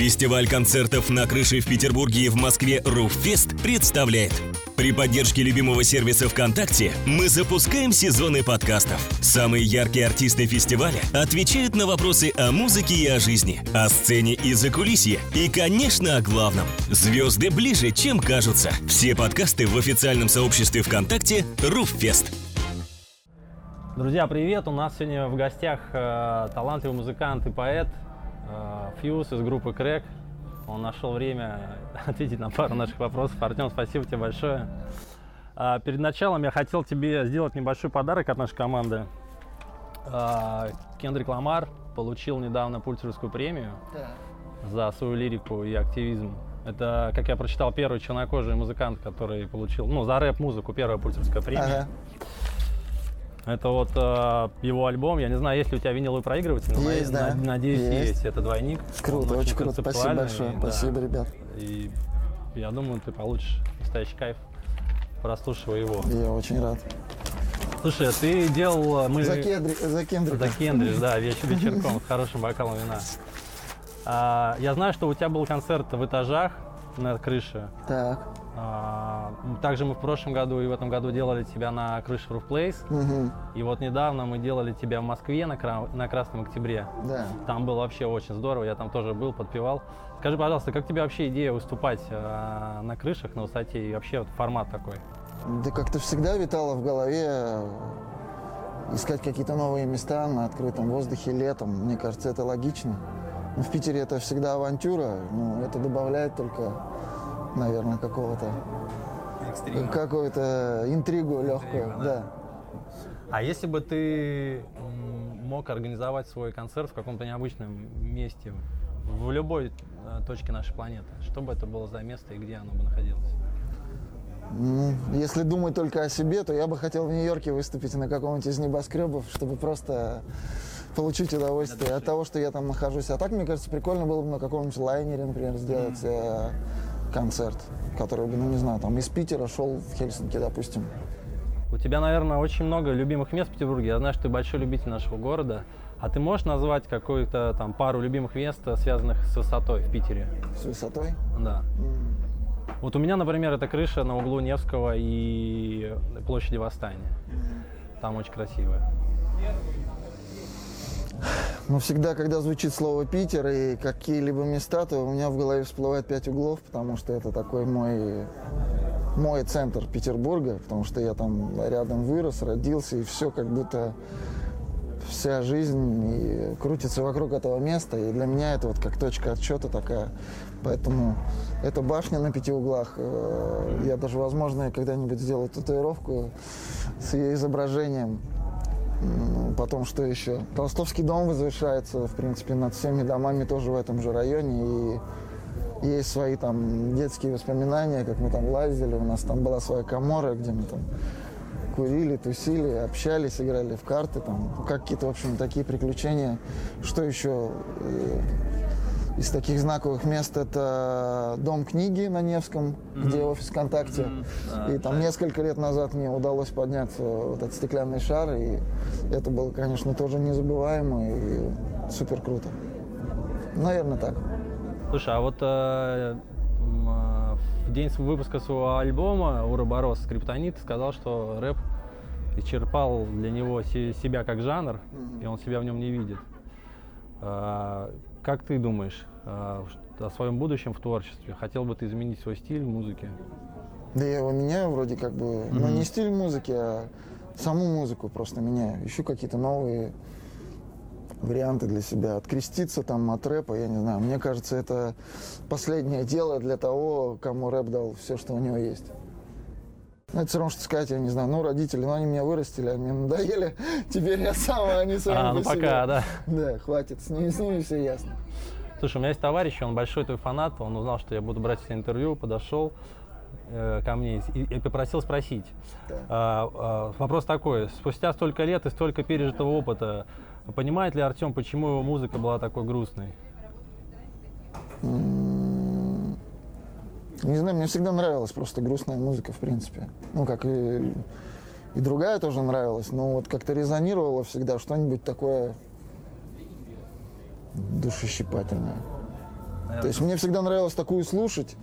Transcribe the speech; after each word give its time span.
Фестиваль 0.00 0.48
концертов 0.48 1.10
на 1.10 1.26
крыше 1.26 1.60
в 1.60 1.66
Петербурге 1.66 2.20
и 2.22 2.28
в 2.30 2.34
Москве 2.34 2.80
«Руффест» 2.86 3.50
представляет. 3.62 4.32
При 4.74 4.92
поддержке 4.92 5.42
любимого 5.42 5.84
сервиса 5.84 6.26
ВКонтакте 6.26 6.92
мы 7.04 7.28
запускаем 7.28 7.92
сезоны 7.92 8.42
подкастов. 8.42 8.98
Самые 9.20 9.62
яркие 9.62 10.06
артисты 10.06 10.46
фестиваля 10.46 11.00
отвечают 11.12 11.76
на 11.76 11.86
вопросы 11.86 12.32
о 12.38 12.50
музыке 12.50 12.94
и 12.94 13.06
о 13.08 13.20
жизни, 13.20 13.60
о 13.74 13.90
сцене 13.90 14.32
и 14.32 14.54
закулисье, 14.54 15.18
и, 15.34 15.50
конечно, 15.50 16.16
о 16.16 16.22
главном. 16.22 16.66
Звезды 16.88 17.50
ближе, 17.50 17.90
чем 17.90 18.20
кажутся. 18.20 18.70
Все 18.88 19.14
подкасты 19.14 19.66
в 19.66 19.76
официальном 19.76 20.30
сообществе 20.30 20.80
ВКонтакте 20.80 21.44
«Руффест». 21.62 22.32
Друзья, 23.98 24.26
привет! 24.26 24.66
У 24.66 24.72
нас 24.72 24.94
сегодня 24.96 25.28
в 25.28 25.36
гостях 25.36 25.80
э, 25.92 26.48
талантливый 26.54 26.96
музыкант 26.96 27.44
и 27.46 27.50
поэт 27.50 27.88
Фьюз 29.00 29.32
из 29.32 29.40
группы 29.42 29.72
Крэк. 29.72 30.02
Он 30.66 30.82
нашел 30.82 31.12
время 31.12 31.60
ответить 32.06 32.38
на 32.38 32.50
пару 32.50 32.74
наших 32.74 32.98
вопросов. 32.98 33.42
Артем, 33.42 33.70
спасибо 33.70 34.04
тебе 34.04 34.18
большое. 34.18 34.68
А, 35.56 35.78
перед 35.78 36.00
началом 36.00 36.42
я 36.44 36.50
хотел 36.50 36.84
тебе 36.84 37.24
сделать 37.26 37.54
небольшой 37.54 37.90
подарок 37.90 38.28
от 38.28 38.38
нашей 38.38 38.56
команды. 38.56 39.06
А, 40.06 40.68
Кендрик 40.98 41.28
Ламар 41.28 41.68
получил 41.96 42.38
недавно 42.38 42.80
Пульцерскую 42.80 43.30
премию 43.30 43.72
за 44.70 44.90
свою 44.92 45.14
лирику 45.14 45.64
и 45.64 45.74
активизм. 45.74 46.34
Это, 46.64 47.10
как 47.14 47.28
я 47.28 47.36
прочитал, 47.36 47.72
первый 47.72 48.00
чернокожий 48.00 48.54
музыкант, 48.54 49.00
который 49.02 49.46
получил, 49.48 49.86
ну, 49.86 50.04
за 50.04 50.18
рэп-музыку 50.18 50.72
первая 50.74 50.98
Пульцерская 50.98 51.42
премия. 51.42 51.62
Ага. 51.62 51.88
Это 53.46 53.68
вот 53.68 53.90
э, 53.96 54.48
его 54.62 54.86
альбом. 54.86 55.18
Я 55.18 55.28
не 55.28 55.38
знаю, 55.38 55.58
есть 55.58 55.70
ли 55.72 55.78
у 55.78 55.80
тебя 55.80 55.92
виниловый 55.92 56.22
проигрыватель, 56.22 56.74
но 56.74 56.90
Есть, 56.90 57.10
на- 57.12 57.30
да. 57.30 57.34
надеюсь, 57.34 57.80
есть. 57.80 58.10
Есть. 58.10 58.24
Это 58.26 58.40
двойник. 58.42 58.80
Круто, 59.02 59.32
Он 59.34 59.40
очень 59.40 59.56
круто. 59.56 59.80
Спасибо 59.80 60.14
большое. 60.14 60.50
да. 60.52 60.58
Спасибо, 60.60 61.00
ребят. 61.00 61.26
И 61.56 61.90
я 62.54 62.70
думаю, 62.70 63.00
ты 63.04 63.12
получишь 63.12 63.58
настоящий 63.80 64.14
кайф, 64.16 64.36
прослушивая 65.22 65.78
его. 65.80 66.02
Я 66.06 66.30
очень 66.30 66.62
рад. 66.62 66.78
Слушай, 67.80 68.08
а 68.08 68.12
ты 68.12 68.48
делал... 68.48 69.06
э, 69.06 69.08
Мы... 69.08 69.24
За, 69.24 69.42
Кедри, 69.42 69.74
за 69.74 70.04
Кендрика. 70.04 70.36
За 70.36 70.48
Кендриш, 70.58 70.96
да, 70.98 71.18
веч- 71.18 71.42
вечерком 71.44 71.98
с 71.98 72.04
хорошим 72.06 72.42
бокалом 72.42 72.74
вина. 72.74 72.98
А, 74.04 74.56
я 74.58 74.74
знаю, 74.74 74.92
что 74.92 75.08
у 75.08 75.14
тебя 75.14 75.30
был 75.30 75.46
концерт 75.46 75.90
в 75.92 76.04
этажах 76.04 76.52
на 76.98 77.16
крыше. 77.18 77.68
Так. 77.88 78.28
А, 78.62 79.32
также 79.62 79.86
мы 79.86 79.94
в 79.94 79.98
прошлом 79.98 80.34
году 80.34 80.60
и 80.60 80.66
в 80.66 80.72
этом 80.72 80.90
году 80.90 81.10
делали 81.12 81.44
тебя 81.44 81.70
на 81.70 82.02
крыше 82.02 82.28
Roof 82.28 82.46
Place. 82.46 82.76
Мгм. 82.90 83.32
И 83.54 83.62
вот 83.62 83.80
недавно 83.80 84.26
мы 84.26 84.38
делали 84.38 84.72
тебя 84.72 85.00
в 85.00 85.04
Москве 85.04 85.46
на, 85.46 85.56
Кра- 85.56 85.88
на 85.94 86.08
Красном 86.08 86.42
Октябре. 86.42 86.86
Да. 87.04 87.26
Там 87.46 87.64
было 87.64 87.76
вообще 87.80 88.04
очень 88.04 88.34
здорово, 88.34 88.64
я 88.64 88.74
там 88.74 88.90
тоже 88.90 89.14
был, 89.14 89.32
подпевал. 89.32 89.82
Скажи, 90.18 90.36
пожалуйста, 90.36 90.72
как 90.72 90.86
тебе 90.86 91.00
вообще 91.00 91.28
идея 91.28 91.52
выступать 91.52 92.02
э, 92.10 92.80
на 92.82 92.96
крышах, 92.96 93.34
на 93.34 93.42
высоте 93.42 93.82
и 93.88 93.94
вообще 93.94 94.18
вот 94.18 94.28
формат 94.36 94.70
такой? 94.70 94.96
Да 95.64 95.70
как-то 95.70 95.98
всегда 95.98 96.36
витало 96.36 96.74
в 96.74 96.82
голове 96.84 97.24
э, 97.26 97.66
искать 98.92 99.22
какие-то 99.22 99.54
новые 99.54 99.86
места 99.86 100.26
на 100.28 100.44
открытом 100.44 100.90
воздухе 100.90 101.32
летом. 101.32 101.70
Мне 101.70 101.96
кажется, 101.96 102.28
это 102.28 102.44
логично. 102.44 102.96
Но 103.56 103.62
в 103.62 103.70
Питере 103.70 104.00
это 104.00 104.18
всегда 104.18 104.54
авантюра. 104.54 105.16
Ну, 105.32 105.62
это 105.62 105.78
добавляет 105.78 106.36
только, 106.36 106.72
наверное, 107.56 107.98
какого-то 107.98 108.50
какую-то 109.92 110.84
интригу 110.86 111.42
легкую. 111.42 111.94
да. 112.02 112.32
А 113.30 113.42
если 113.42 113.66
бы 113.66 113.80
ты 113.80 114.64
мог 115.42 115.68
организовать 115.70 116.28
свой 116.28 116.52
концерт 116.52 116.90
в 116.90 116.94
каком-то 116.94 117.24
необычном 117.24 117.88
месте, 118.02 118.52
в 119.04 119.30
любой 119.30 119.72
э, 120.06 120.20
точке 120.26 120.52
нашей 120.52 120.74
планеты, 120.74 121.08
что 121.20 121.40
бы 121.40 121.52
это 121.52 121.66
было 121.66 121.86
за 121.86 122.02
место 122.02 122.34
и 122.34 122.38
где 122.38 122.56
оно 122.56 122.72
бы 122.72 122.84
находилось? 122.84 123.34
Ну, 124.52 124.94
если 125.12 125.42
думать 125.42 125.74
только 125.74 126.02
о 126.02 126.08
себе, 126.08 126.42
то 126.42 126.52
я 126.52 126.66
бы 126.66 126.76
хотел 126.76 127.06
в 127.06 127.12
Нью-Йорке 127.12 127.52
выступить 127.52 127.94
на 127.94 128.08
каком-нибудь 128.08 128.46
из 128.46 128.58
небоскребов, 128.58 129.24
чтобы 129.32 129.56
просто 129.56 130.22
получить 130.96 131.32
удовольствие 131.32 131.94
от 131.94 132.04
того, 132.04 132.24
что 132.24 132.38
я 132.40 132.50
там 132.50 132.66
нахожусь. 132.66 133.10
А 133.10 133.18
так, 133.18 133.30
мне 133.30 133.46
кажется, 133.46 133.70
прикольно 133.70 134.06
было 134.06 134.22
бы 134.22 134.28
на 134.28 134.38
каком-нибудь 134.40 134.76
лайнере, 134.76 135.24
например, 135.24 135.56
сделать 135.56 136.00
э, 136.02 136.50
концерт, 137.10 137.56
который 137.98 138.26
бы, 138.26 138.36
ну 138.36 138.48
не 138.50 138.56
знаю, 138.56 138.80
там 138.80 138.96
из 138.98 139.08
Питера 139.08 139.46
шел 139.46 139.78
в 139.78 139.94
Хельсинки, 139.94 140.38
допустим. 140.38 140.84
У 141.72 141.78
тебя, 141.78 142.00
наверное, 142.00 142.38
очень 142.38 142.64
много 142.64 142.90
любимых 142.90 143.32
мест 143.32 143.50
в 143.50 143.52
Петербурге. 143.52 143.88
Я 143.88 143.98
знаю, 143.98 144.14
что 144.14 144.24
ты 144.24 144.28
большой 144.28 144.60
любитель 144.60 144.88
нашего 144.88 145.16
города. 145.16 145.64
А 146.00 146.08
ты 146.08 146.18
можешь 146.18 146.46
назвать 146.46 146.88
какую-то 146.88 147.54
там 147.58 147.74
пару 147.74 148.00
любимых 148.00 148.34
мест, 148.34 148.60
связанных 148.76 149.22
с 149.26 149.36
высотой 149.36 149.82
в 149.82 149.90
Питере? 149.92 150.26
С 150.56 150.64
высотой. 150.64 151.10
Да. 151.38 151.62
Вот 152.80 152.96
у 152.96 152.98
меня, 152.98 153.16
например, 153.16 153.52
это 153.52 153.68
крыша 153.68 154.02
на 154.04 154.16
углу 154.16 154.40
Невского 154.40 154.94
и 154.96 155.94
площади 156.26 156.56
Восстания. 156.56 157.12
Там 158.00 158.16
очень 158.16 158.32
красивая. 158.32 158.90
Но 161.70 161.78
всегда, 161.78 162.16
когда 162.16 162.40
звучит 162.40 162.74
слово 162.74 163.06
Питер 163.06 163.46
и 163.46 163.76
какие-либо 163.76 164.42
места, 164.42 164.84
то 164.86 165.06
у 165.06 165.12
меня 165.12 165.30
в 165.30 165.38
голове 165.38 165.62
всплывает 165.62 166.04
пять 166.04 166.26
углов, 166.26 166.58
потому 166.62 166.96
что 166.96 167.12
это 167.12 167.30
такой 167.30 167.64
мой, 167.64 168.26
мой 169.16 169.44
центр 169.44 169.86
Петербурга, 169.86 170.58
потому 170.64 170.82
что 170.82 171.00
я 171.00 171.14
там 171.14 171.62
рядом 171.64 172.02
вырос, 172.02 172.42
родился, 172.42 172.96
и 172.96 173.04
все 173.04 173.30
как 173.30 173.48
будто 173.48 173.94
вся 175.08 175.42
жизнь 175.42 176.56
крутится 176.56 177.04
вокруг 177.04 177.32
этого 177.32 177.60
места, 177.60 177.96
и 177.96 178.10
для 178.10 178.26
меня 178.26 178.54
это 178.54 178.66
вот 178.66 178.80
как 178.80 178.98
точка 178.98 179.30
отсчета 179.30 179.68
такая. 179.68 180.08
Поэтому 180.64 181.14
эта 181.62 181.82
башня 181.82 182.18
на 182.18 182.32
пяти 182.32 182.50
углах. 182.50 182.94
э, 182.96 183.82
Я 183.84 183.96
даже, 183.96 184.18
возможно, 184.18 184.72
когда-нибудь 184.72 185.20
сделаю 185.20 185.48
татуировку 185.48 186.30
с 187.00 187.14
ее 187.14 187.34
изображением. 187.34 188.20
Потом 189.56 189.84
что 189.84 190.02
еще? 190.04 190.40
Толстовский 190.56 191.02
дом 191.02 191.26
возвышается, 191.26 192.06
в 192.06 192.14
принципе, 192.14 192.54
над 192.54 192.74
всеми 192.74 193.02
домами 193.02 193.44
тоже 193.44 193.70
в 193.70 193.76
этом 193.76 194.00
же 194.00 194.12
районе. 194.12 194.98
И 195.82 195.86
есть 195.86 196.10
свои 196.10 196.36
там 196.36 196.94
детские 196.96 197.32
воспоминания, 197.32 198.04
как 198.04 198.18
мы 198.18 198.30
там 198.30 198.48
лазили. 198.50 198.94
У 198.94 199.04
нас 199.04 199.22
там 199.22 199.42
была 199.42 199.60
своя 199.60 199.82
комора, 199.82 200.34
где 200.34 200.52
мы 200.52 200.64
там 200.64 200.80
курили, 201.76 202.16
тусили, 202.16 202.74
общались, 202.74 203.40
играли 203.40 203.76
в 203.76 203.82
карты. 203.82 204.20
Там, 204.20 204.52
Ну, 204.56 204.64
какие-то, 204.64 205.06
в 205.06 205.10
общем, 205.10 205.36
такие 205.36 205.64
приключения. 205.64 206.38
Что 206.82 207.02
еще? 207.02 207.50
Э, 209.16 209.20
Из 209.20 209.30
таких 209.30 209.58
знаковых 209.58 210.04
мест 210.04 210.36
это 210.36 211.34
Дом 211.38 211.64
книги 211.64 212.06
на 212.06 212.22
Невском, 212.22 212.76
где 212.94 213.22
офис 213.22 213.48
ВКонтакте. 213.50 214.06
И 214.68 214.78
там 214.78 214.98
несколько 215.00 215.42
лет 215.42 215.56
назад 215.58 215.94
мне 215.94 216.08
удалось 216.10 216.48
подняться 216.48 217.02
вот 217.02 217.38
этот 217.38 217.52
стеклянный 217.54 218.00
шар, 218.00 218.30
и 218.32 218.58
это 219.12 219.30
было, 219.30 219.50
конечно, 219.50 219.94
тоже 219.94 220.18
незабываемо 220.18 221.08
и 221.08 221.90
супер 221.90 222.20
круто. 222.20 222.48
Наверное, 223.56 223.98
так. 223.98 224.14
Слушай, 224.90 225.14
а 225.14 225.20
вот 225.20 225.36
э, 225.40 226.14
э, 226.16 226.16
в 227.68 227.72
день 227.72 227.88
выпуска 227.98 228.38
своего 228.40 228.78
альбома 228.78 229.44
Уроборос 229.44 230.00
Скриптонит 230.02 230.58
сказал, 230.58 230.92
что 230.92 231.38
рэп 231.40 231.56
исчерпал 232.38 233.06
для 233.06 233.30
него 233.30 233.62
се- 233.62 233.92
себя 233.92 234.24
как 234.24 234.40
жанр, 234.40 234.78
и 235.20 235.26
он 235.26 235.38
себя 235.38 235.60
в 235.60 235.64
нем 235.64 235.78
не 235.78 235.90
видит. 235.90 236.18
Как 238.22 238.42
ты 238.42 238.58
думаешь 238.58 239.06
ш- 239.24 239.64
о 239.98 240.10
своем 240.10 240.38
будущем 240.38 240.72
в 240.72 240.80
творчестве? 240.80 241.34
Хотел 241.34 241.64
бы 241.64 241.74
ты 241.74 241.86
изменить 241.86 242.20
свой 242.20 242.36
стиль 242.36 242.62
в 242.62 242.68
музыке? 242.68 243.08
Да 243.94 244.04
я 244.04 244.18
его 244.18 244.30
меняю 244.30 244.70
вроде 244.70 244.96
как 244.96 245.12
бы, 245.12 245.46
но 245.50 245.68
не 245.68 245.84
стиль 245.84 246.10
музыки, 246.10 246.52
а 246.54 246.84
саму 247.36 247.66
музыку 247.66 248.08
просто 248.08 248.40
меняю. 248.40 248.86
Ищу 248.86 249.02
какие-то 249.04 249.38
новые 249.38 249.92
варианты 251.22 251.66
для 251.66 251.80
себя. 251.82 252.16
Откреститься 252.16 252.82
там 252.82 253.10
от 253.10 253.26
рэпа, 253.26 253.54
я 253.54 253.66
не 253.68 253.78
знаю. 253.78 254.00
Мне 254.00 254.18
кажется, 254.18 254.56
это 254.56 254.94
последнее 255.48 256.04
дело 256.04 256.38
для 256.38 256.56
того, 256.56 257.18
кому 257.20 257.50
рэп 257.50 257.66
дал 257.68 257.94
все, 257.94 258.16
что 258.16 258.34
у 258.34 258.38
него 258.38 258.56
есть. 258.56 258.86
Ну, 260.12 260.20
это 260.20 260.28
все 260.28 260.38
равно, 260.38 260.50
что 260.50 260.62
сказать, 260.62 260.90
я 260.90 260.98
не 260.98 261.08
знаю, 261.08 261.28
ну, 261.28 261.42
родители, 261.42 261.82
ну, 261.82 261.92
они 261.92 262.06
меня 262.06 262.24
вырастили, 262.24 262.68
они 262.68 262.84
мне 262.84 262.92
надоели, 262.92 263.54
теперь 263.90 264.20
я 264.20 264.34
сам, 264.34 264.68
а 264.68 264.80
они 264.80 264.98
сами 264.98 265.16
А, 265.16 265.32
ну 265.32 265.42
по 265.42 265.50
себе. 265.50 265.60
пока, 265.62 265.86
да. 265.86 266.04
Да, 266.26 266.58
хватит, 266.58 267.00
с 267.00 267.10
ними, 267.10 267.28
с 267.30 267.38
ними 267.38 267.62
все 267.62 267.82
ясно. 267.82 268.16
Слушай, 268.80 268.96
у 268.96 269.00
меня 269.00 269.08
есть 269.10 269.20
товарищ, 269.20 269.60
он 269.62 269.74
большой 269.74 270.04
твой 270.04 270.16
фанат, 270.16 270.60
он 270.60 270.76
узнал, 270.76 270.98
что 270.98 271.14
я 271.14 271.20
буду 271.20 271.38
брать 271.38 271.60
тебя 271.60 271.76
интервью, 271.76 272.16
подошел 272.16 272.72
э, 273.50 273.82
ко 273.84 273.94
мне 273.94 274.22
и, 274.34 274.42
и 274.42 274.58
попросил 274.58 275.00
спросить. 275.00 275.44
Так. 275.86 275.98
А, 276.08 276.50
а, 276.52 276.92
вопрос 276.98 277.24
такой, 277.24 277.68
спустя 277.68 278.12
столько 278.12 278.42
лет 278.44 278.66
и 278.66 278.70
столько 278.70 279.04
пережитого 279.04 279.50
опыта, 279.50 280.06
понимает 280.56 280.94
ли 280.94 281.02
Артем, 281.02 281.34
почему 281.34 281.68
его 281.68 281.82
музыка 281.82 282.18
была 282.18 282.38
такой 282.38 282.64
грустной? 282.64 283.14
Не 287.22 287.36
знаю, 287.36 287.56
мне 287.56 287.66
всегда 287.66 287.92
нравилась 287.92 288.32
просто 288.32 288.60
грустная 288.60 288.96
музыка, 288.96 289.32
в 289.32 289.38
принципе. 289.38 289.88
Ну, 290.14 290.24
как 290.24 290.44
и, 290.44 290.94
и 291.74 291.80
другая 291.80 292.18
тоже 292.18 292.42
нравилась, 292.42 292.92
но 292.92 293.14
вот 293.14 293.28
как-то 293.28 293.52
резонировало 293.52 294.24
всегда 294.24 294.58
что-нибудь 294.58 295.04
такое 295.04 295.54
душещипательное. 297.54 298.76
То 299.80 299.86
есть 299.86 300.00
мне 300.00 300.16
всегда 300.16 300.42
нравилось 300.42 300.74
такую 300.74 301.04
слушать 301.04 301.56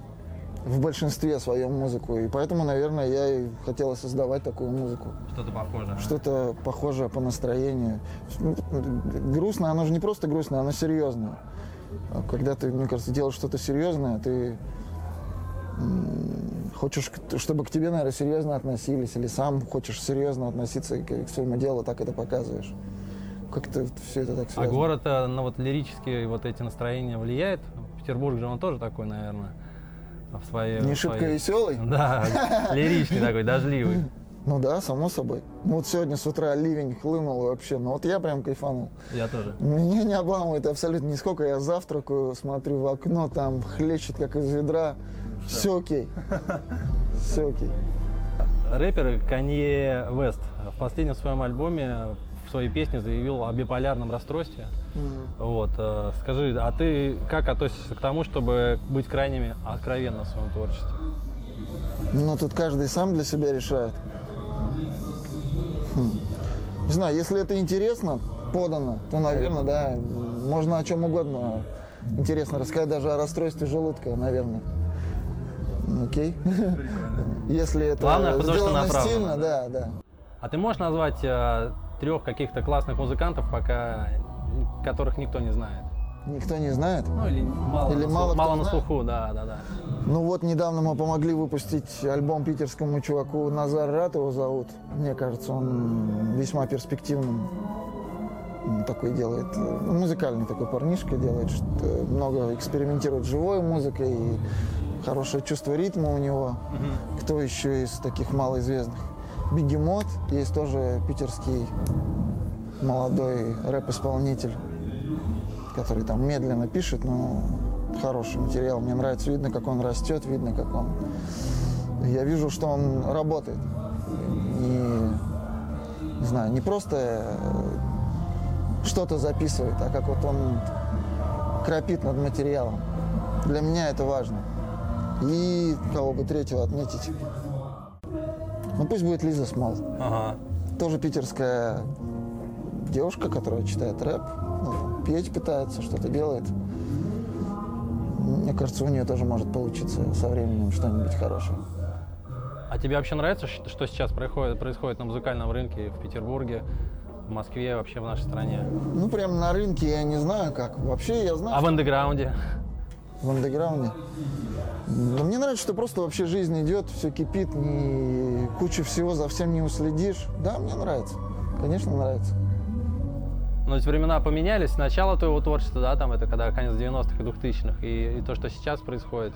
в 0.65 0.81
большинстве 0.81 1.39
своем 1.39 1.73
музыку. 1.73 2.17
И 2.17 2.27
поэтому, 2.27 2.63
наверное, 2.63 3.07
я 3.07 3.39
и 3.39 3.47
хотела 3.65 3.95
создавать 3.95 4.43
такую 4.43 4.71
музыку. 4.71 5.09
Что-то 5.33 5.51
похожее. 5.51 5.97
Что-то 5.97 6.55
похожее 6.63 7.09
по 7.09 7.19
настроению. 7.19 7.99
Грустно, 8.39 9.71
оно 9.71 9.85
же 9.85 9.93
не 9.93 9.99
просто 9.99 10.27
грустное, 10.27 10.59
оно 10.59 10.71
серьезное. 10.71 11.37
А 12.11 12.21
Когда 12.29 12.55
ты, 12.55 12.71
мне 12.71 12.87
кажется, 12.87 13.11
делаешь 13.11 13.35
что-то 13.35 13.57
серьезное, 13.57 14.19
ты 14.19 14.57
хочешь, 16.75 17.11
чтобы 17.37 17.63
к 17.65 17.69
тебе, 17.69 17.89
наверное, 17.89 18.11
серьезно 18.11 18.55
относились, 18.55 19.15
или 19.15 19.27
сам 19.27 19.61
хочешь 19.61 20.01
серьезно 20.01 20.47
относиться 20.47 20.97
к, 20.97 21.25
к 21.25 21.29
своему 21.29 21.57
делу, 21.57 21.83
так 21.83 22.01
это 22.01 22.11
показываешь. 22.13 22.71
Как-то 23.51 23.87
все 24.11 24.21
это 24.21 24.35
так 24.35 24.47
А 24.49 24.51
связано. 24.51 24.75
город 24.75 25.01
э, 25.05 25.27
на 25.27 25.41
вот 25.41 25.57
лирические 25.57 26.27
вот 26.27 26.45
эти 26.45 26.61
настроения 26.61 27.17
влияет? 27.17 27.61
Петербург 27.97 28.37
же 28.39 28.45
он 28.45 28.59
тоже 28.59 28.77
такой, 28.77 29.05
наверное, 29.05 29.51
в 30.31 30.45
своей... 30.49 30.81
Не 30.81 30.95
шибко 30.95 31.17
своей- 31.19 31.33
веселый? 31.35 31.77
Да, 31.77 32.25
лиричный 32.73 33.19
такой, 33.21 33.43
дождливый. 33.43 34.05
Ну 34.47 34.59
да, 34.59 34.79
само 34.79 35.09
собой. 35.09 35.43
Ну 35.65 35.75
вот 35.75 35.87
сегодня 35.87 36.15
с 36.15 36.25
утра 36.25 36.55
ливень 36.55 36.95
хлынул 36.95 37.41
вообще, 37.43 37.77
ну 37.77 37.91
вот 37.91 38.05
я 38.05 38.17
прям 38.21 38.43
кайфанул. 38.43 38.87
Я 39.13 39.27
тоже. 39.27 39.53
Меня 39.59 40.03
не 40.05 40.13
обламывает 40.13 40.65
абсолютно 40.65 41.07
нисколько. 41.07 41.43
Я 41.43 41.59
завтракаю, 41.59 42.33
смотрю 42.33 42.79
в 42.79 42.87
окно, 42.87 43.27
там 43.27 43.61
хлещет 43.61 44.15
как 44.15 44.37
из 44.37 44.49
ведра. 44.53 44.95
Все 45.47 45.77
окей. 45.77 46.07
Все 47.21 47.49
окей. 47.49 47.69
Рэпер 48.71 49.19
Канье 49.27 50.07
Вест 50.11 50.39
в 50.73 50.79
последнем 50.79 51.15
своем 51.15 51.41
альбоме 51.41 52.15
в 52.47 52.51
своей 52.51 52.69
песне 52.69 53.01
заявил 53.01 53.43
о 53.43 53.51
биполярном 53.51 54.09
расстройстве. 54.09 54.67
Вот, 55.37 55.71
э, 55.77 56.11
скажи, 56.21 56.57
а 56.57 56.71
ты 56.71 57.17
как 57.29 57.49
относишься 57.49 57.95
к 57.95 57.99
тому, 57.99 58.23
чтобы 58.23 58.79
быть 58.89 59.07
крайне 59.07 59.57
откровенным 59.65 60.23
в 60.23 60.27
своем 60.29 60.49
творчестве? 60.51 60.87
Ну 62.13 62.37
тут 62.37 62.53
каждый 62.53 62.87
сам 62.87 63.13
для 63.13 63.25
себя 63.25 63.51
решает. 63.51 63.91
Не 66.87 66.93
знаю, 66.93 67.15
если 67.15 67.41
это 67.41 67.59
интересно, 67.59 68.19
подано, 68.53 68.99
то, 69.11 69.19
наверное, 69.19 69.63
да, 69.63 69.95
можно 70.47 70.77
о 70.77 70.83
чем 70.83 71.03
угодно 71.03 71.63
интересно 72.17 72.59
рассказать, 72.59 72.87
даже 72.87 73.11
о 73.11 73.17
расстройстве 73.17 73.67
желудка, 73.67 74.15
наверное. 74.15 74.61
Окей. 76.05 76.33
Если 77.49 77.87
это 77.87 78.01
Главное, 78.01 78.41
сделано 78.41 78.87
стильно, 78.87 79.37
да, 79.37 79.69
да. 79.69 79.89
А 80.39 80.49
ты 80.49 80.57
можешь 80.57 80.79
назвать 80.79 81.23
э, 81.23 81.71
трех 81.99 82.23
каких-то 82.23 82.61
классных 82.61 82.97
музыкантов, 82.97 83.49
пока 83.51 84.09
которых 84.83 85.17
никто 85.17 85.39
не 85.39 85.51
знает? 85.51 85.83
Никто 86.27 86.57
не 86.57 86.71
знает. 86.71 87.05
Ну 87.07 87.27
или 87.27 87.41
мало, 87.41 87.91
Или 87.93 88.05
на, 88.05 88.09
мало 88.09 88.33
мало 88.35 88.55
на 88.55 88.65
слуху, 88.65 89.03
да, 89.03 89.31
да, 89.33 89.45
да. 89.45 89.57
Ну 90.05 90.23
вот 90.23 90.43
недавно 90.43 90.81
мы 90.81 90.95
помогли 90.95 91.33
выпустить 91.33 92.03
альбом 92.05 92.43
питерскому 92.43 93.01
чуваку 93.01 93.49
Назар 93.49 93.89
Рат 93.89 94.15
его 94.15 94.31
зовут. 94.31 94.67
Мне 94.95 95.15
кажется, 95.15 95.53
он 95.53 96.33
весьма 96.35 96.67
перспективным 96.67 97.49
такой 98.85 99.13
делает. 99.13 99.47
э, 99.55 99.79
Музыкальный 99.85 100.45
такой 100.45 100.67
парнишка 100.67 101.15
делает, 101.15 101.49
что 101.49 101.63
много 102.09 102.53
экспериментирует 102.53 103.23
с 103.23 103.27
живой 103.27 103.61
музыкой 103.61 104.13
и 104.13 104.37
хорошее 105.05 105.41
чувство 105.43 105.73
ритма 105.73 106.13
у 106.13 106.17
него. 106.17 106.57
Кто 107.21 107.41
еще 107.41 107.83
из 107.83 107.91
таких 107.99 108.33
малоизвестных? 108.33 108.99
Бегемот, 109.53 110.05
есть 110.29 110.53
тоже 110.53 111.01
питерский 111.07 111.65
молодой 112.81 113.55
рэп-исполнитель, 113.65 114.53
который 115.77 116.03
там 116.03 116.27
медленно 116.27 116.67
пишет, 116.67 117.03
но 117.03 117.43
хороший 118.01 118.41
материал. 118.41 118.79
Мне 118.79 118.95
нравится, 118.95 119.29
видно, 119.29 119.51
как 119.51 119.67
он 119.67 119.79
растет, 119.81 120.25
видно, 120.25 120.51
как 120.53 120.73
он... 120.73 120.89
Я 122.07 122.23
вижу, 122.23 122.49
что 122.49 122.67
он 122.67 123.03
работает. 123.05 123.59
И, 124.59 125.09
не 126.19 126.25
знаю, 126.25 126.51
не 126.51 126.61
просто 126.61 126.97
э, 126.97 128.85
что-то 128.85 129.17
записывает, 129.17 129.75
а 129.79 129.89
как 129.89 130.07
вот 130.07 130.25
он 130.25 130.59
крапит 131.63 132.03
над 132.03 132.17
материалом. 132.17 132.79
Для 133.45 133.61
меня 133.61 133.89
это 133.89 134.03
важно. 134.03 134.37
И 135.21 135.75
кого 135.93 136.13
бы 136.13 136.23
третьего 136.23 136.63
отметить. 136.63 137.11
Ну 138.77 138.85
пусть 138.85 139.03
будет 139.03 139.23
Лиза 139.23 139.45
Смол. 139.45 139.75
Ага. 139.99 140.35
Тоже 140.79 140.97
питерская 140.97 141.81
девушка, 142.89 143.29
которая 143.29 143.63
читает 143.63 144.01
рэп, 144.01 144.21
ну, 144.63 144.96
петь 145.07 145.31
пытается, 145.31 145.81
что-то 145.81 146.09
делает. 146.09 146.43
Мне 148.19 148.53
кажется, 148.53 148.83
у 148.83 148.89
нее 148.89 149.05
тоже 149.05 149.23
может 149.23 149.51
получиться 149.51 150.13
со 150.13 150.27
временем 150.27 150.71
что-нибудь 150.71 151.15
хорошее. 151.15 151.57
А 152.69 152.77
тебе 152.77 152.97
вообще 152.97 153.15
нравится, 153.15 153.47
что 153.47 153.87
сейчас 153.87 154.11
происходит, 154.11 154.59
происходит 154.59 154.99
на 154.99 155.05
музыкальном 155.05 155.49
рынке 155.51 155.89
в 155.89 156.01
Петербурге, 156.01 156.63
в 157.27 157.31
Москве, 157.31 157.75
вообще 157.77 158.01
в 158.01 158.03
нашей 158.03 158.23
стране? 158.23 158.67
Ну, 158.93 159.07
прям 159.07 159.39
на 159.39 159.53
рынке 159.53 159.89
я 159.89 160.03
не 160.03 160.17
знаю 160.17 160.51
как. 160.53 160.77
Вообще 160.77 161.23
я 161.23 161.35
знаю, 161.35 161.57
А 161.57 161.61
в 161.61 161.65
андеграунде? 161.65 162.33
в 163.21 163.29
андеграунде. 163.31 163.89
Но 164.87 165.23
мне 165.23 165.39
нравится, 165.39 165.63
что 165.63 165.73
просто 165.73 166.01
вообще 166.01 166.25
жизнь 166.27 166.61
идет, 166.63 166.87
все 166.89 167.09
кипит, 167.09 167.53
ни 167.55 168.45
куча 168.59 168.83
всего 168.83 169.15
за 169.15 169.27
всем 169.27 169.53
не 169.53 169.61
уследишь. 169.61 170.27
Да, 170.43 170.59
мне 170.59 170.75
нравится. 170.75 171.15
Конечно, 171.59 171.95
нравится. 171.97 172.35
Но 173.67 173.75
ведь 173.75 173.85
времена 173.85 174.21
поменялись. 174.21 174.77
Начало 174.77 175.17
твоего 175.17 175.41
творчества, 175.41 175.81
да, 175.81 175.95
там 175.97 176.13
это 176.13 176.25
когда 176.25 176.51
конец 176.51 176.73
90-х 176.75 177.21
и 177.21 177.25
2000-х, 177.25 177.85
и, 177.85 178.19
и 178.19 178.21
то, 178.21 178.33
что 178.33 178.49
сейчас 178.49 178.79
происходит, 178.79 179.33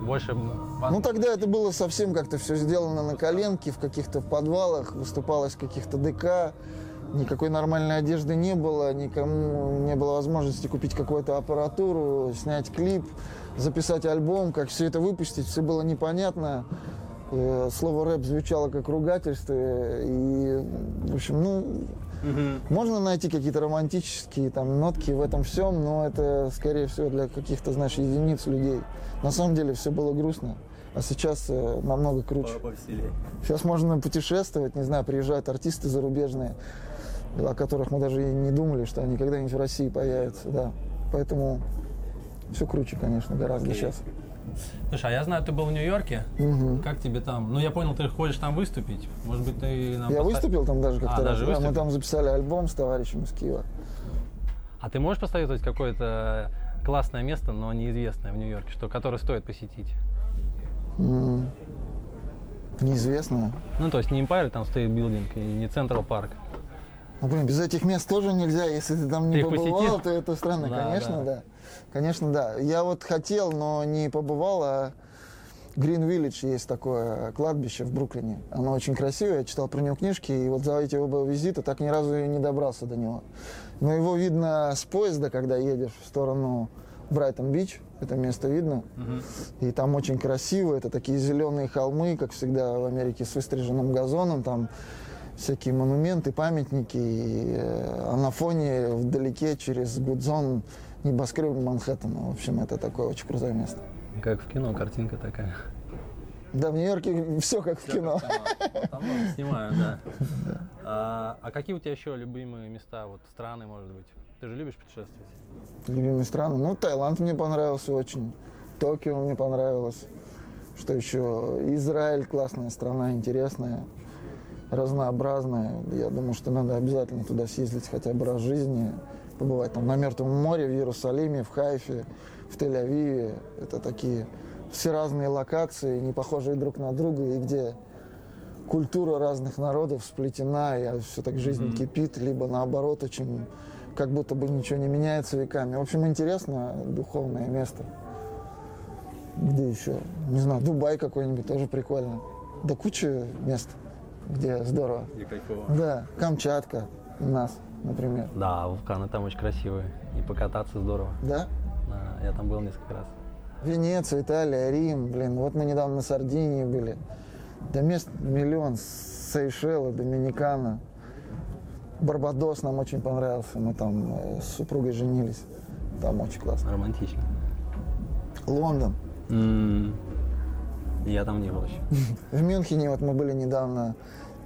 больше... 0.00 0.32
Ну 0.34 1.02
тогда 1.02 1.32
это 1.32 1.48
было 1.48 1.72
совсем 1.72 2.14
как-то 2.14 2.38
все 2.38 2.54
сделано 2.54 3.02
на 3.02 3.16
коленке, 3.16 3.72
в 3.72 3.78
каких-то 3.78 4.20
подвалах, 4.20 4.94
выступалось 4.94 5.54
в 5.54 5.58
каких-то 5.58 5.98
ДК, 5.98 6.54
никакой 7.14 7.48
нормальной 7.48 7.98
одежды 7.98 8.36
не 8.36 8.54
было, 8.54 8.92
никому 8.94 9.80
не 9.80 9.96
было 9.96 10.14
возможности 10.14 10.68
купить 10.68 10.94
какую-то 10.94 11.36
аппаратуру, 11.36 12.32
снять 12.32 12.70
клип, 12.70 13.04
записать 13.56 14.06
альбом, 14.06 14.52
как 14.52 14.68
все 14.68 14.86
это 14.86 15.00
выпустить, 15.00 15.46
все 15.46 15.62
было 15.62 15.82
непонятно. 15.82 16.64
Э, 17.32 17.70
Слово 17.72 18.04
рэп 18.04 18.24
звучало 18.24 18.68
как 18.68 18.88
ругательство, 18.88 19.52
и, 19.52 20.58
в 21.08 21.14
общем, 21.14 21.42
ну, 21.42 21.86
можно 22.70 23.00
найти 23.00 23.28
какие-то 23.28 23.60
романтические 23.60 24.50
там 24.50 24.80
нотки 24.80 25.10
в 25.10 25.20
этом 25.20 25.42
всем, 25.42 25.82
но 25.84 26.06
это, 26.06 26.50
скорее 26.54 26.86
всего, 26.86 27.08
для 27.10 27.28
каких-то, 27.28 27.72
знаешь, 27.72 27.94
единиц 27.94 28.46
людей. 28.46 28.80
На 29.22 29.30
самом 29.30 29.54
деле 29.54 29.74
все 29.74 29.90
было 29.90 30.12
грустно, 30.12 30.56
а 30.94 31.02
сейчас 31.02 31.46
э, 31.48 31.80
намного 31.82 32.22
круче. 32.22 32.52
Сейчас 33.42 33.64
можно 33.64 33.98
путешествовать, 34.00 34.74
не 34.74 34.82
знаю, 34.82 35.04
приезжают 35.04 35.48
артисты 35.48 35.88
зарубежные, 35.88 36.54
о 37.38 37.54
которых 37.54 37.90
мы 37.90 37.98
даже 37.98 38.22
и 38.22 38.32
не 38.32 38.50
думали, 38.50 38.84
что 38.84 39.02
они 39.02 39.16
когда-нибудь 39.16 39.52
в 39.52 39.58
России 39.58 39.88
появятся, 39.88 40.48
да. 40.48 40.72
Поэтому 41.12 41.60
все 42.52 42.66
круче, 42.66 42.96
конечно, 43.00 43.34
гораздо 43.34 43.74
сейчас. 43.74 44.02
Слушай, 44.90 45.06
а 45.06 45.12
я 45.12 45.24
знаю, 45.24 45.42
ты 45.42 45.52
был 45.52 45.64
в 45.66 45.72
Нью-Йорке. 45.72 46.24
Мгм. 46.38 46.80
Как 46.82 46.98
тебе 47.00 47.20
там? 47.20 47.52
Ну, 47.52 47.58
я 47.58 47.70
понял, 47.70 47.94
ты 47.94 48.08
хочешь 48.08 48.36
там 48.36 48.54
выступить. 48.54 49.08
Может 49.24 49.44
быть, 49.44 49.58
ты 49.58 49.98
нам 49.98 50.10
Я 50.12 50.18
поста- 50.18 50.22
выступил 50.34 50.64
там 50.66 50.80
даже 50.80 51.00
как-то 51.00 51.16
А, 51.16 51.18
раз. 51.18 51.24
даже 51.24 51.40
да, 51.40 51.46
мы 51.46 51.56
выступил? 51.58 51.74
там 51.74 51.90
записали 51.90 52.28
альбом 52.28 52.68
с 52.68 52.74
товарищем 52.74 53.22
из 53.24 53.32
Киева. 53.32 53.62
А 54.80 54.90
ты 54.90 55.00
можешь 55.00 55.20
посоветовать 55.20 55.62
какое-то 55.62 56.50
классное 56.84 57.22
место, 57.22 57.52
но 57.52 57.72
неизвестное 57.72 58.32
в 58.32 58.36
Нью-Йорке, 58.36 58.70
что, 58.70 58.88
которое 58.88 59.16
стоит 59.18 59.44
посетить? 59.44 59.94
М, 60.98 61.50
Неизвестно. 62.80 63.52
Ну, 63.78 63.88
то 63.90 63.98
есть 63.98 64.10
не 64.10 64.20
Empire 64.22 64.50
State 64.50 64.90
Building, 64.90 65.36
и 65.36 65.40
не 65.40 65.68
Central 65.68 66.02
Park. 66.02 66.30
Ну, 67.24 67.30
блин, 67.30 67.46
без 67.46 67.58
этих 67.58 67.84
мест 67.86 68.06
тоже 68.06 68.34
нельзя. 68.34 68.66
Если 68.66 68.96
ты 68.96 69.08
там 69.08 69.24
Ты 69.24 69.28
не 69.30 69.38
их 69.38 69.48
побывал, 69.48 69.78
посетил? 69.78 70.00
то 70.00 70.10
это 70.10 70.36
странно. 70.36 70.68
Да, 70.68 70.84
Конечно, 70.84 71.16
да. 71.16 71.24
да. 71.24 71.42
Конечно, 71.90 72.32
да. 72.32 72.54
Я 72.58 72.84
вот 72.84 73.02
хотел, 73.02 73.50
но 73.50 73.82
не 73.84 74.10
побывал, 74.10 74.62
а 74.62 74.92
Green 75.74 76.06
Village 76.06 76.46
есть 76.46 76.68
такое 76.68 77.32
кладбище 77.32 77.84
в 77.84 77.92
Бруклине. 77.94 78.42
Оно 78.50 78.72
очень 78.72 78.94
красивое, 78.94 79.38
я 79.38 79.44
читал 79.44 79.68
про 79.68 79.80
него 79.80 79.96
книжки, 79.96 80.32
и 80.32 80.50
вот 80.50 80.64
за 80.64 80.78
эти 80.80 80.96
оба 80.96 81.24
визита 81.24 81.62
так 81.62 81.80
ни 81.80 81.88
разу 81.88 82.14
и 82.14 82.28
не 82.28 82.40
добрался 82.40 82.84
до 82.84 82.96
него. 82.96 83.22
Но 83.80 83.94
его 83.94 84.16
видно 84.16 84.70
с 84.76 84.84
поезда, 84.84 85.30
когда 85.30 85.56
едешь 85.56 85.98
в 86.04 86.06
сторону 86.06 86.68
Брайтон-Бич, 87.08 87.80
это 88.02 88.16
место 88.16 88.48
видно. 88.48 88.84
И 89.62 89.72
там 89.72 89.94
очень 89.94 90.18
красиво, 90.18 90.74
это 90.76 90.90
такие 90.90 91.16
зеленые 91.16 91.68
холмы, 91.68 92.18
как 92.18 92.32
всегда 92.32 92.78
в 92.78 92.84
Америке, 92.84 93.24
с 93.24 93.34
выстриженным 93.34 93.92
газоном, 93.92 94.42
там 94.42 94.68
всякие 95.36 95.74
монументы, 95.74 96.32
памятники, 96.32 96.96
и, 96.96 97.54
э, 97.56 98.10
а 98.12 98.16
на 98.16 98.30
фоне 98.30 98.88
вдалеке 98.88 99.56
через 99.56 99.98
Гудзон 99.98 100.62
небоскреб 101.02 101.54
Манхэттена. 101.54 102.28
В 102.28 102.30
общем, 102.32 102.60
это 102.60 102.78
такое 102.78 103.08
очень 103.08 103.26
крутое 103.26 103.52
место. 103.52 103.78
Как 104.22 104.40
в 104.40 104.48
кино, 104.48 104.72
картинка 104.72 105.16
такая. 105.16 105.54
Да, 106.52 106.70
в 106.70 106.74
Нью-Йорке 106.74 107.40
все 107.40 107.62
как 107.62 107.80
в 107.80 107.92
кино. 107.92 108.20
Там 108.90 109.02
снимаю, 109.34 109.72
да. 109.74 109.98
А, 110.84 111.38
а 111.42 111.50
какие 111.50 111.74
у 111.74 111.80
тебя 111.80 111.90
еще 111.90 112.14
любимые 112.14 112.68
места, 112.68 113.06
вот 113.06 113.20
страны, 113.32 113.66
может 113.66 113.90
быть? 113.90 114.06
Ты 114.40 114.46
же 114.46 114.54
любишь 114.54 114.76
путешествовать? 114.76 115.26
Любимые 115.88 116.24
страны? 116.24 116.56
Ну, 116.56 116.76
Таиланд 116.76 117.18
мне 117.18 117.34
понравился 117.34 117.92
очень. 117.92 118.32
Токио 118.78 119.20
мне 119.24 119.34
понравилось. 119.34 120.06
Что 120.78 120.92
еще? 120.92 121.58
Израиль 121.74 122.24
классная 122.24 122.70
страна, 122.70 123.12
интересная, 123.12 123.84
разнообразная. 124.76 125.72
Я 125.92 126.10
думаю, 126.10 126.34
что 126.34 126.50
надо 126.50 126.76
обязательно 126.76 127.24
туда 127.24 127.46
съездить 127.46 127.88
хотя 127.88 128.12
бы 128.12 128.24
раз 128.24 128.40
в 128.40 128.44
жизни. 128.44 128.92
Побывать 129.38 129.72
там 129.72 129.86
на 129.86 129.96
Мертвом 129.96 130.30
море, 130.30 130.66
в 130.66 130.70
Иерусалиме, 130.70 131.42
в 131.42 131.48
Хайфе, 131.50 132.04
в 132.50 132.56
Тель-Авиве. 132.56 133.34
Это 133.60 133.80
такие 133.80 134.26
все 134.70 134.92
разные 134.92 135.28
локации, 135.28 135.98
не 136.00 136.12
похожие 136.12 136.56
друг 136.56 136.78
на 136.78 136.92
друга, 136.92 137.22
и 137.22 137.38
где 137.38 137.74
культура 138.68 139.18
разных 139.18 139.58
народов 139.58 140.04
сплетена, 140.04 140.78
и 140.78 141.00
все 141.00 141.22
так 141.22 141.38
жизнь 141.38 141.66
mm-hmm. 141.66 141.76
кипит, 141.76 142.16
либо 142.16 142.46
наоборот, 142.46 143.02
очень 143.02 143.46
как 143.94 144.10
будто 144.10 144.34
бы 144.34 144.48
ничего 144.48 144.78
не 144.78 144.88
меняется 144.88 145.36
веками. 145.36 145.76
В 145.76 145.80
общем, 145.80 146.06
интересно, 146.06 146.74
духовное 146.86 147.46
место. 147.48 147.84
Где 149.36 149.68
еще? 149.68 149.98
Не 150.28 150.40
знаю, 150.40 150.62
Дубай 150.62 150.98
какой-нибудь 150.98 151.46
тоже 151.46 151.66
прикольно. 151.66 152.20
Да 152.62 152.74
куча 152.74 153.26
мест, 153.44 153.68
где 154.28 154.64
здорово. 154.64 155.04
Где 155.14 155.24
кайфово. 155.24 155.64
Да, 155.76 156.06
Камчатка 156.18 156.86
у 157.20 157.26
нас, 157.26 157.58
например. 157.82 158.28
Да, 158.34 158.66
вулканы 158.68 159.08
там 159.08 159.24
очень 159.24 159.38
красивые. 159.38 159.86
И 160.18 160.22
покататься 160.22 160.80
здорово. 160.80 161.10
Да? 161.22 161.46
Да, 161.88 162.24
я 162.24 162.32
там 162.32 162.48
был 162.48 162.60
несколько 162.60 162.94
раз. 162.94 163.06
Венеция, 163.64 164.22
Италия, 164.22 164.70
Рим, 164.70 165.10
блин, 165.10 165.36
вот 165.36 165.54
мы 165.54 165.64
недавно 165.64 165.96
на 165.96 166.02
Сардинии 166.02 166.64
были. 166.64 166.96
Да 167.72 167.80
мест 167.80 168.08
миллион. 168.20 168.76
Сейшелы, 168.76 169.92
Доминикана. 169.92 170.80
Барбадос 172.00 172.62
нам 172.62 172.78
очень 172.78 173.00
понравился. 173.00 173.58
Мы 173.58 173.74
там 173.74 174.14
э, 174.14 174.40
с 174.40 174.56
супругой 174.56 174.92
женились. 174.92 175.44
Там 176.00 176.20
очень 176.20 176.40
классно. 176.40 176.72
Романтично. 176.72 177.22
Лондон. 178.46 178.94
Я 181.06 181.24
там 181.24 181.40
не 181.40 181.50
был 181.50 181.64
еще. 181.64 181.80
В 182.32 182.42
Мюнхене 182.42 182.90
вот 182.90 183.00
мы 183.00 183.12
были 183.12 183.32
недавно, 183.32 183.94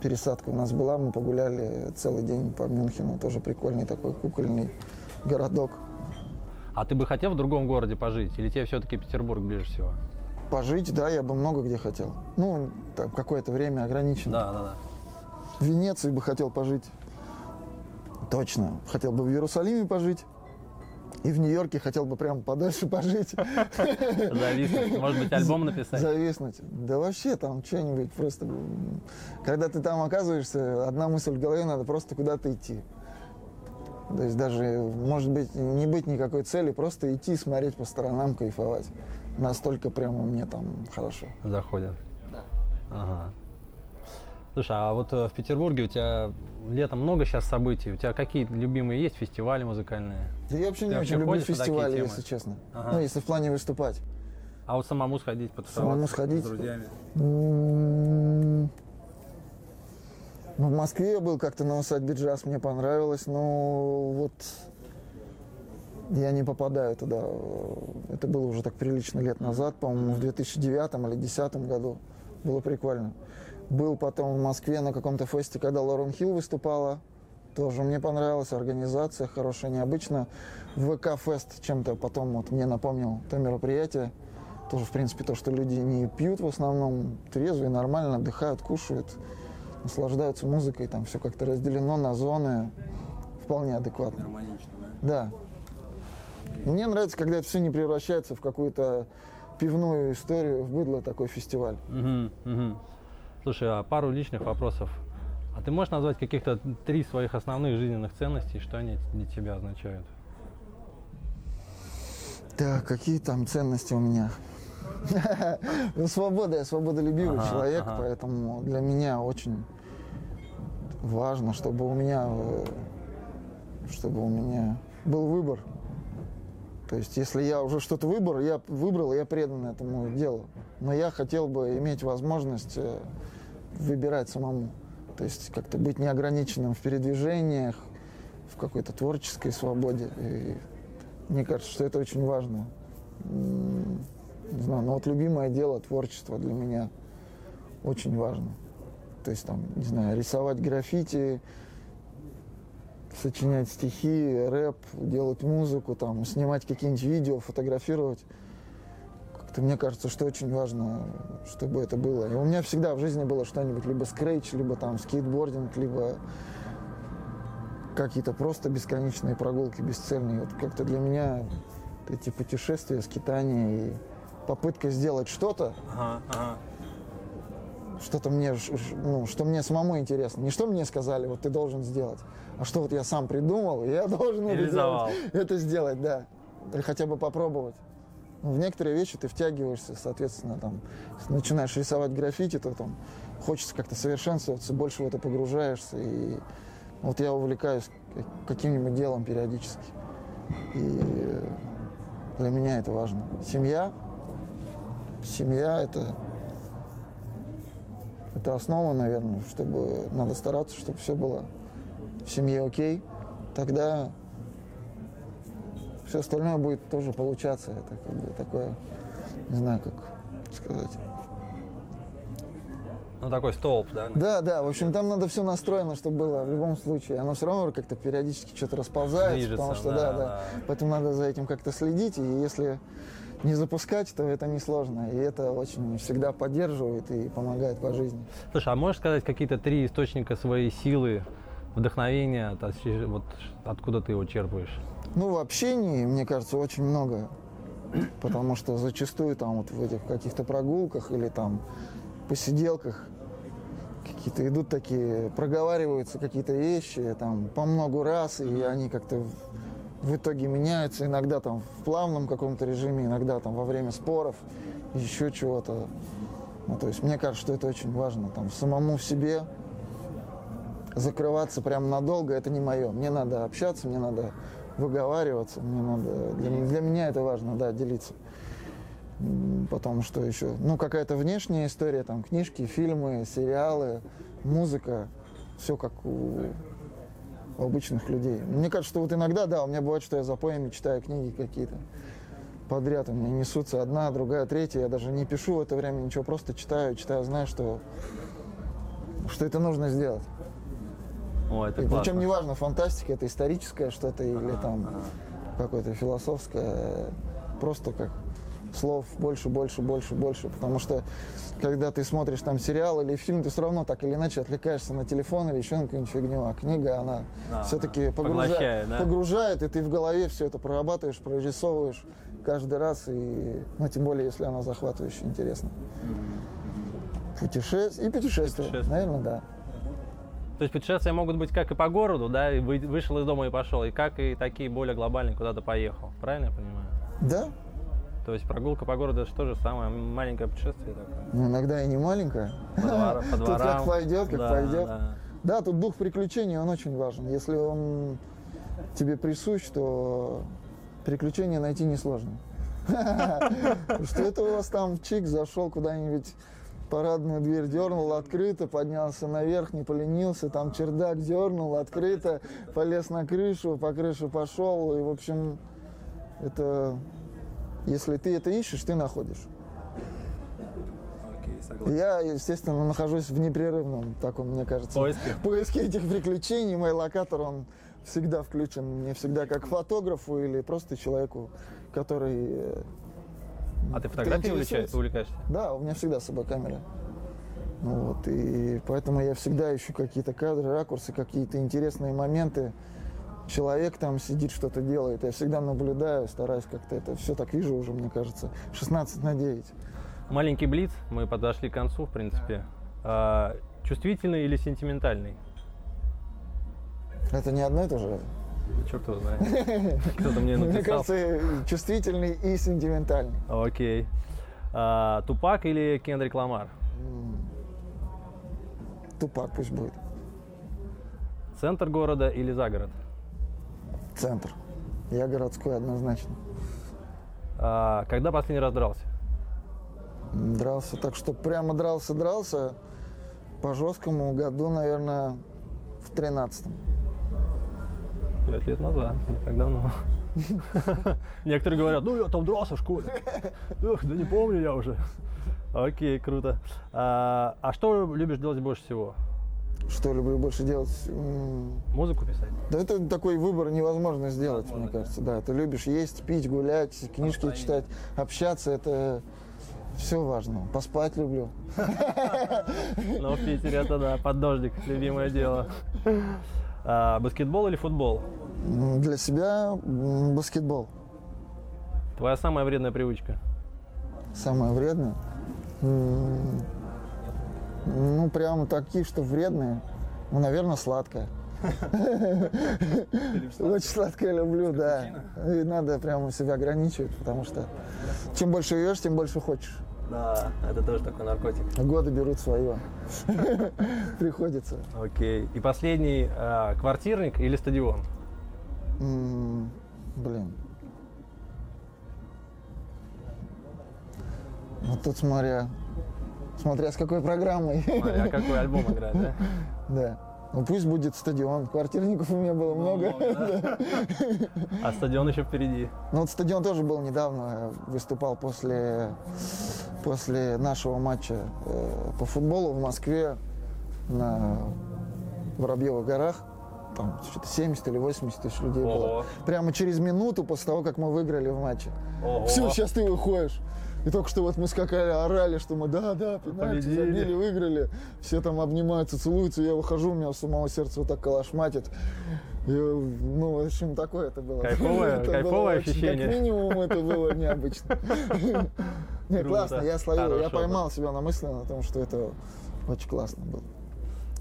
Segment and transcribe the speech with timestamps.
[0.02, 4.70] пересадка у нас была, мы погуляли целый день по Мюнхену, тоже прикольный такой кукольный
[5.24, 5.70] городок.
[6.74, 8.38] А ты бы хотел в другом городе пожить?
[8.38, 9.92] Или тебе все-таки Петербург ближе всего?
[10.50, 12.14] Пожить, да, я бы много где хотел.
[12.36, 14.32] Ну, там какое-то время ограничено.
[14.32, 14.74] Да, да, да.
[15.60, 16.84] В Венеции бы хотел пожить.
[18.30, 18.80] Точно.
[18.90, 20.24] Хотел бы в Иерусалиме пожить.
[21.24, 23.34] И в Нью-Йорке хотел бы прям подальше пожить.
[23.34, 24.98] Зависнуть.
[24.98, 26.00] Может быть, альбом написать?
[26.00, 26.56] Зависнуть.
[26.60, 28.46] Да вообще там что-нибудь просто...
[29.44, 32.82] Когда ты там оказываешься, одна мысль в голове, надо просто куда-то идти.
[34.16, 38.86] То есть даже, может быть, не быть никакой цели, просто идти, смотреть по сторонам, кайфовать.
[39.36, 41.26] Настолько прямо мне там хорошо.
[41.44, 41.94] Заходят.
[42.90, 43.32] Ага.
[44.58, 46.32] Слушай, а вот э, в Петербурге у тебя
[46.68, 47.92] летом много сейчас событий.
[47.92, 50.32] У тебя какие любимые есть фестивали музыкальные?
[50.50, 52.56] Да я вообще не вообще очень люблю фестивали, если честно.
[52.74, 52.94] Ага.
[52.94, 54.00] Ну, если в плане выступать.
[54.66, 56.44] А вот самому сходить, потусоваться Самому сходить?
[56.44, 56.88] с друзьями?
[57.14, 58.62] М,
[60.58, 64.32] Ну, в Москве я был как-то на усадьбе джаз, мне понравилось, но вот
[66.10, 67.22] я не попадаю туда.
[68.12, 71.98] Это было уже так прилично лет назад, по-моему, в 2009 или 2010 году.
[72.42, 73.12] Было прикольно.
[73.70, 77.00] Был потом в Москве на каком-то фесте, когда Лорен Хилл выступала.
[77.54, 80.26] Тоже мне понравилась организация хорошая, необычно.
[80.76, 84.12] ВК-фест чем-то потом вот мне напомнил то мероприятие.
[84.70, 89.06] Тоже, в принципе, то, что люди не пьют в основном, трезвые, нормально отдыхают, кушают,
[89.82, 92.70] наслаждаются музыкой, там все как-то разделено на зоны,
[93.42, 94.24] вполне адекватно.
[94.24, 94.70] Гармонично,
[95.02, 95.30] да?
[96.54, 96.70] Да.
[96.70, 99.06] Мне нравится, когда это все не превращается в какую-то
[99.58, 101.76] пивную историю, в быдло такой фестиваль.
[101.88, 102.78] Мгм, мгм.
[103.48, 104.90] Слушай, а пару личных вопросов.
[105.56, 110.04] А ты можешь назвать каких-то три своих основных жизненных ценностей, что они для тебя означают?
[112.58, 114.30] Так, какие там ценности у меня?
[115.96, 117.96] Ну, свобода, я свободолюбивый Ага, человек, ага.
[117.98, 119.64] поэтому для меня очень
[121.00, 122.64] важно, чтобы у меня, э,
[123.90, 124.76] чтобы у меня
[125.06, 125.58] был выбор.
[126.90, 130.50] То есть, если я уже что-то выбрал, я выбрал, я предан этому делу.
[130.80, 132.98] Но я хотел бы иметь возможность э,
[133.74, 134.70] выбирать самому.
[135.16, 137.76] То есть, как-то быть неограниченным в передвижениях,
[138.48, 140.08] в какой-то творческой свободе.
[140.18, 140.56] И
[141.28, 142.66] мне кажется, что это очень важно.
[143.24, 146.88] Не знаю, но вот любимое дело творчество для меня
[147.84, 148.48] очень важно.
[149.24, 151.40] То есть там, не знаю, рисовать граффити,
[153.20, 158.24] сочинять стихи, рэп, делать музыку, там, снимать какие-нибудь видео, фотографировать.
[159.58, 161.00] Как-то мне кажется, что очень важно,
[161.44, 162.26] чтобы это было.
[162.30, 166.14] И у меня всегда в жизни было что-нибудь, либо скретч, либо там скейтбординг, либо
[167.96, 170.42] какие-то просто бесконечные прогулки бесцельные.
[170.42, 171.44] Вот как-то для меня
[172.08, 173.92] эти путешествия, скитания и
[174.46, 176.58] попытка сделать что-то, Ага, ага.
[178.00, 178.54] что-то мне,
[179.02, 180.40] ну, что мне самому интересно.
[180.42, 182.20] Не что мне сказали, вот ты должен сделать,
[182.60, 185.08] а что вот я сам придумал, и я должен это, Реализовал.
[185.08, 186.26] делать, это сделать, да.
[186.72, 187.74] Или хотя бы попробовать.
[188.42, 190.80] В некоторые вещи ты втягиваешься, соответственно, там,
[191.28, 192.96] начинаешь рисовать граффити, то там
[193.44, 195.96] хочется как-то совершенствоваться, больше в это погружаешься.
[195.98, 196.38] И
[197.02, 197.90] вот я увлекаюсь
[198.46, 199.92] каким-нибудь делом периодически.
[200.74, 201.00] И
[202.38, 203.22] для меня это важно.
[203.44, 203.92] Семья,
[205.24, 206.14] семья это
[208.38, 211.44] это основа, наверное, чтобы надо стараться, чтобы все было
[212.24, 213.02] в семье окей.
[213.54, 214.12] Тогда
[216.08, 217.72] все остальное будет тоже получаться.
[217.72, 218.74] Это как бы такое,
[219.48, 219.94] не знаю, как
[220.52, 220.90] сказать.
[223.20, 224.08] Ну, такой столб, да?
[224.14, 227.18] Да, да, в общем, там надо все настроено, чтобы было в любом случае.
[227.18, 230.42] Оно все равно как-то периодически что-то расползается, Движется, потому что, да, да, да.
[230.68, 232.78] Поэтому надо за этим как-то следить, и если
[233.42, 235.10] не запускать, то это несложно.
[235.12, 238.24] И это очень всегда поддерживает и помогает по жизни.
[238.52, 241.24] Слушай, а можешь сказать какие-то три источника своей силы,
[241.74, 242.56] вдохновения,
[243.06, 243.24] вот
[243.64, 244.80] откуда ты его черпаешь?
[245.18, 247.28] Ну, в общении, мне кажется, очень много.
[248.20, 251.60] Потому что зачастую там вот в этих каких-то прогулках или там
[252.28, 253.04] посиделках
[254.06, 259.24] какие-то идут такие, проговариваются какие-то вещи там по много раз, и они как-то
[260.02, 261.06] в, итоге меняются.
[261.06, 264.36] Иногда там в плавном каком-то режиме, иногда там во время споров,
[264.94, 265.88] еще чего-то.
[266.68, 268.28] Ну, то есть мне кажется, что это очень важно.
[268.28, 269.42] Там самому в себе
[270.94, 272.92] закрываться прям надолго, это не мое.
[272.92, 274.30] Мне надо общаться, мне надо
[274.78, 276.32] выговариваться, мне надо...
[276.34, 278.14] Для, для меня это важно, да, делиться.
[279.70, 280.52] Потом что еще?
[280.60, 284.00] Ну, какая-то внешняя история, там, книжки, фильмы, сериалы,
[284.44, 285.08] музыка.
[285.58, 286.44] Все как у,
[287.58, 288.40] у обычных людей.
[288.42, 291.34] Мне кажется, что вот иногда, да, у меня бывает, что я за поями читаю книги
[291.36, 291.74] какие-то
[292.68, 293.08] подряд.
[293.08, 294.82] У меня несутся одна, другая, третья.
[294.82, 297.80] Я даже не пишу в это время ничего, просто читаю, читаю, знаю, что,
[299.28, 300.22] что это нужно сделать.
[301.50, 301.98] О, это И классно.
[302.04, 305.02] причем неважно, фантастика это историческое что-то или там
[305.56, 307.06] какое-то философское,
[307.60, 308.10] просто как
[308.74, 310.48] слов больше, больше, больше, больше.
[310.50, 311.02] Потому что
[311.60, 315.04] когда ты смотришь там сериал или фильм, ты все равно так или иначе отвлекаешься на
[315.06, 316.44] телефон или еще на какую-нибудь фигню.
[316.44, 318.98] А книга, она Да, все-таки поглощает, погружает, да?
[318.98, 322.04] погружает, и ты в голове все это прорабатываешь, прорисовываешь
[322.44, 323.04] каждый раз.
[323.08, 325.70] И, ну, тем более, если она захватывающая, интересно.
[327.40, 328.84] Путешествие и путешествие, Путешествие.
[328.90, 329.42] наверное, да.
[330.58, 333.46] То есть путешествия могут быть как и по городу, да, и вы- вышел из дома
[333.46, 336.10] и пошел, и как и такие более глобальные куда-то поехал.
[336.20, 336.86] Правильно я понимаю?
[337.20, 337.48] Да,
[338.26, 341.24] То есть прогулка по городу это же тоже самое маленькое путешествие такое.
[341.32, 342.50] Ну, иногда и не маленькая.
[342.76, 343.78] По, двор- по Тут дворам.
[343.78, 344.86] как пойдет, как Да, пойдет.
[344.86, 345.14] да.
[345.44, 347.26] Да, тут дух приключений, он очень важен.
[347.28, 348.18] Если он
[348.94, 350.42] тебе присущ, то
[351.04, 352.32] приключения найти несложно.
[352.88, 356.34] Что это у вас там чик зашел куда-нибудь
[356.88, 362.40] парадную дверь дернул, открыто, поднялся наверх, не поленился, там чердак дернул, открыто,
[362.74, 365.58] полез на крышу, по крыше пошел, и, в общем,
[366.40, 366.98] это,
[367.86, 369.46] если ты это ищешь, ты находишь.
[371.66, 371.96] Согласен.
[371.96, 375.34] Я, естественно, нахожусь в непрерывном таком, мне кажется, Поиске?
[375.42, 376.76] поиске этих приключений.
[376.76, 377.66] Мой локатор, он
[378.04, 381.50] всегда включен мне всегда как фотографу или просто человеку,
[381.92, 382.84] который...
[383.92, 384.52] А ты фотографией интересуется.
[384.52, 384.96] увлечаешься?
[384.96, 385.34] увлекаешься?
[385.48, 386.80] Да, у меня всегда с собой камера.
[387.82, 392.72] Ну Вот, и поэтому я всегда ищу какие-то кадры, ракурсы, какие-то интересные моменты.
[393.46, 395.22] Человек там сидит, что-то делает.
[395.24, 398.50] Я всегда наблюдаю, стараюсь как-то это все так вижу уже, мне кажется.
[398.72, 399.64] 16 на 9.
[400.30, 402.66] Маленький блиц, мы подошли к концу, в принципе.
[403.04, 405.36] А, чувствительный или сентиментальный?
[407.32, 408.18] Это не одно и то же.
[408.90, 409.40] Черт его знает.
[410.18, 411.04] Кто-то мне Мне написал.
[411.04, 413.38] кажется, чувствительный и сентиментальный.
[413.48, 414.06] Окей.
[414.72, 416.68] А, Тупак или Кендрик Ламар?
[419.20, 419.92] Тупак пусть будет.
[421.60, 422.90] Центр города или загород?
[424.16, 424.50] Центр.
[425.10, 426.34] Я городской однозначно.
[427.58, 429.02] А, когда последний раз дрался?
[430.32, 432.74] Дрался так, что прямо дрался-дрался.
[433.62, 435.36] По жесткому году, наверное,
[436.06, 436.72] в тринадцатом.
[438.50, 439.90] Пять лет назад, не так давно.
[441.44, 443.06] Некоторые говорят, ну я там дрался в школе.
[443.82, 444.96] Эх, да не помню я уже.
[445.74, 446.58] Окей, круто.
[446.92, 449.14] А, а что любишь делать больше всего?
[449.88, 450.88] Что люблю больше делать?
[451.94, 452.48] Музыку писать?
[452.70, 455.20] Да это такой выбор невозможно сделать, мне Невозможно, кажется.
[455.22, 457.60] Да, ты любишь есть, пить, гулять, книжки Настроение.
[457.60, 457.84] читать,
[458.16, 458.70] общаться.
[458.70, 459.22] Это
[459.96, 460.66] все важно.
[460.72, 461.48] Поспать люблю.
[463.20, 465.68] Ну, в Питере это да, под дождик, любимое дело.
[466.90, 468.22] А, баскетбол или футбол?
[468.64, 470.88] Для себя баскетбол.
[472.16, 473.36] Твоя самая вредная привычка?
[474.34, 475.14] Самое вредное?
[475.82, 476.62] М,
[477.84, 479.80] Ну, прямо такие, что вредные.
[480.32, 481.26] Ну, наверное, сладкое.
[483.58, 485.04] Очень сладкое люблю, да.
[485.46, 487.64] И надо прямо себя ограничивать, потому что
[488.34, 489.76] чем больше ешь, тем больше хочешь.
[490.10, 491.64] Да, это тоже такой наркотик.
[491.78, 492.78] Годы берут свое.
[494.18, 494.78] Приходится.
[494.98, 495.48] Окей.
[495.54, 498.00] И последний, а, квартирник или стадион?
[498.98, 500.54] Блин.
[504.82, 505.68] Вот тут смотря,
[506.56, 507.82] смотря с какой программой.
[507.82, 509.34] Смотри, а какой альбом играть, да?
[509.88, 510.27] Да.
[510.52, 511.66] Ну пусть будет стадион.
[511.66, 513.14] Квартирников у меня было много.
[514.82, 515.88] А стадион еще впереди.
[516.12, 517.72] Ну вот стадион тоже был недавно.
[517.86, 519.10] Выступал после,
[520.04, 523.36] после нашего матча э, по футболу в Москве
[524.08, 524.58] на
[525.58, 526.36] Воробьевых горах.
[526.96, 529.24] Там что-то 70 или 80 тысяч людей было.
[529.44, 531.90] Прямо через минуту после того, как мы выиграли в матче.
[532.46, 533.60] Все, сейчас ты выходишь.
[534.08, 537.90] И только что вот мы скакали, орали, что мы да, да, пенальти забили, выиграли.
[538.22, 539.60] Все там обнимаются, целуются.
[539.60, 541.90] Я выхожу, у меня с самого сердца вот так калашматит.
[542.66, 544.62] И, ну, в общем, такое это было.
[544.62, 546.26] Кайфовое- Это было кайфовое очень- ощущение.
[546.26, 547.98] Как минимум это было необычно.
[549.28, 552.30] Не, классно, я словил, я поймал себя на мысли на том, что это
[552.88, 553.62] очень классно было.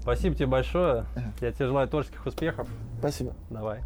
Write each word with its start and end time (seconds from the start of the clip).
Спасибо 0.00 0.34
тебе 0.34 0.46
большое. 0.46 1.04
Я 1.42 1.52
тебе 1.52 1.66
желаю 1.66 1.88
творческих 1.88 2.24
успехов. 2.24 2.66
Спасибо. 3.00 3.34
Давай. 3.50 3.82